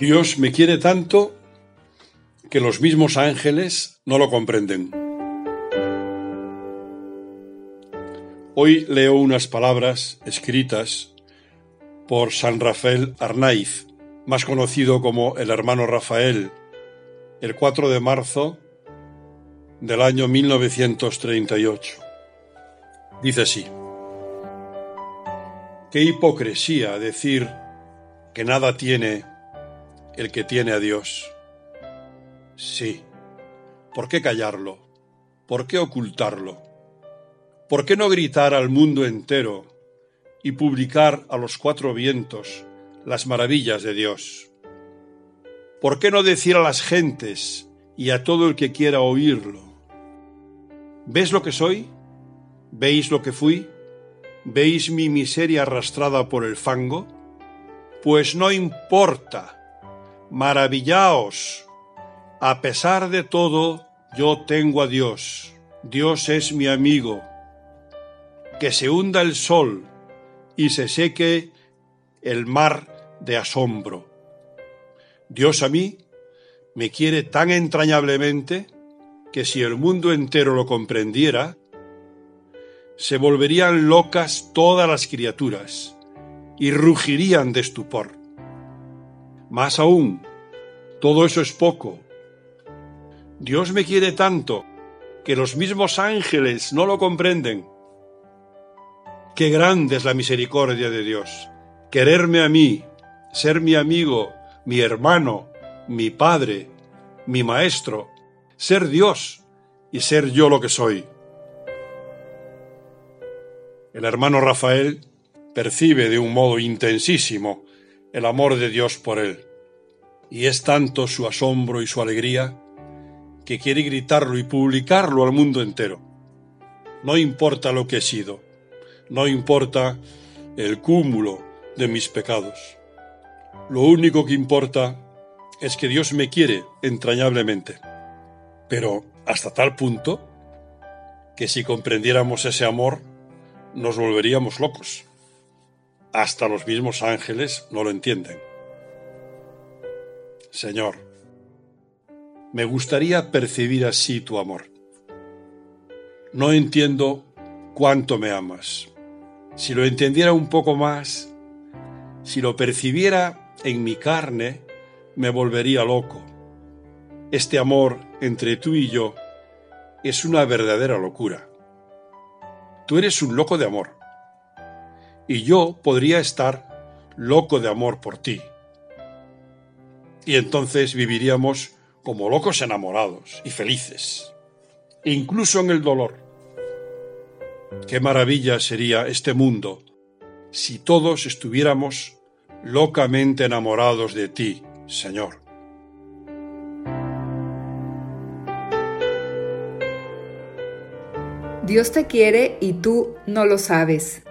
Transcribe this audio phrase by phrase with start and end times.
[0.00, 1.36] Dios me quiere tanto
[2.50, 4.90] que los mismos ángeles no lo comprenden.
[8.54, 11.14] Hoy leo unas palabras escritas
[12.08, 13.86] por San Rafael Arnaiz,
[14.26, 16.50] más conocido como el hermano Rafael,
[17.42, 18.58] el 4 de marzo
[19.80, 21.92] del año 1938.
[23.22, 23.66] Dice así,
[25.90, 27.48] qué hipocresía decir
[28.34, 29.24] que nada tiene
[30.16, 31.30] el que tiene a Dios.
[32.56, 33.02] Sí,
[33.94, 34.78] ¿por qué callarlo?
[35.46, 36.60] ¿Por qué ocultarlo?
[37.68, 39.64] ¿Por qué no gritar al mundo entero
[40.42, 42.64] y publicar a los cuatro vientos
[43.06, 44.50] las maravillas de Dios?
[45.80, 49.69] ¿Por qué no decir a las gentes y a todo el que quiera oírlo?
[51.12, 51.88] ¿Ves lo que soy?
[52.70, 53.68] ¿Veis lo que fui?
[54.44, 57.08] ¿Veis mi miseria arrastrada por el fango?
[58.00, 59.58] Pues no importa.
[60.30, 61.66] Maravillaos.
[62.40, 65.52] A pesar de todo, yo tengo a Dios.
[65.82, 67.20] Dios es mi amigo.
[68.60, 69.88] Que se hunda el sol
[70.54, 71.50] y se seque
[72.22, 74.08] el mar de asombro.
[75.28, 75.98] Dios a mí
[76.76, 78.68] me quiere tan entrañablemente
[79.32, 81.56] que si el mundo entero lo comprendiera,
[82.96, 85.96] se volverían locas todas las criaturas
[86.58, 88.12] y rugirían de estupor.
[89.50, 90.22] Más aún,
[91.00, 91.98] todo eso es poco.
[93.38, 94.64] Dios me quiere tanto
[95.24, 97.66] que los mismos ángeles no lo comprenden.
[99.34, 101.50] Qué grande es la misericordia de Dios
[101.90, 102.84] quererme a mí,
[103.32, 104.32] ser mi amigo,
[104.64, 105.48] mi hermano,
[105.88, 106.68] mi padre,
[107.26, 108.08] mi maestro,
[108.60, 109.42] ser Dios
[109.90, 111.06] y ser yo lo que soy.
[113.94, 115.00] El hermano Rafael
[115.54, 117.64] percibe de un modo intensísimo
[118.12, 119.46] el amor de Dios por él,
[120.30, 122.54] y es tanto su asombro y su alegría
[123.46, 125.98] que quiere gritarlo y publicarlo al mundo entero.
[127.02, 128.42] No importa lo que he sido,
[129.08, 129.96] no importa
[130.58, 131.42] el cúmulo
[131.78, 132.58] de mis pecados.
[133.70, 135.00] Lo único que importa
[135.62, 137.80] es que Dios me quiere entrañablemente.
[138.70, 140.26] Pero hasta tal punto
[141.36, 143.00] que si comprendiéramos ese amor,
[143.74, 145.04] nos volveríamos locos.
[146.12, 148.38] Hasta los mismos ángeles no lo entienden.
[150.50, 150.96] Señor,
[152.52, 154.70] me gustaría percibir así tu amor.
[156.32, 157.24] No entiendo
[157.74, 158.88] cuánto me amas.
[159.56, 161.32] Si lo entendiera un poco más,
[162.22, 164.60] si lo percibiera en mi carne,
[165.16, 166.29] me volvería loco.
[167.32, 169.14] Este amor entre tú y yo
[170.02, 171.48] es una verdadera locura.
[172.88, 173.96] Tú eres un loco de amor.
[175.28, 178.42] Y yo podría estar loco de amor por ti.
[180.26, 184.32] Y entonces viviríamos como locos enamorados y felices,
[185.04, 186.16] incluso en el dolor.
[187.86, 189.84] Qué maravilla sería este mundo
[190.50, 192.16] si todos estuviéramos
[192.64, 195.49] locamente enamorados de ti, Señor.
[201.70, 204.22] Dios te quiere y tú no lo sabes.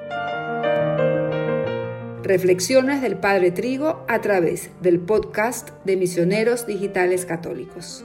[2.22, 8.04] Reflexiones del Padre Trigo a través del podcast de Misioneros Digitales Católicos.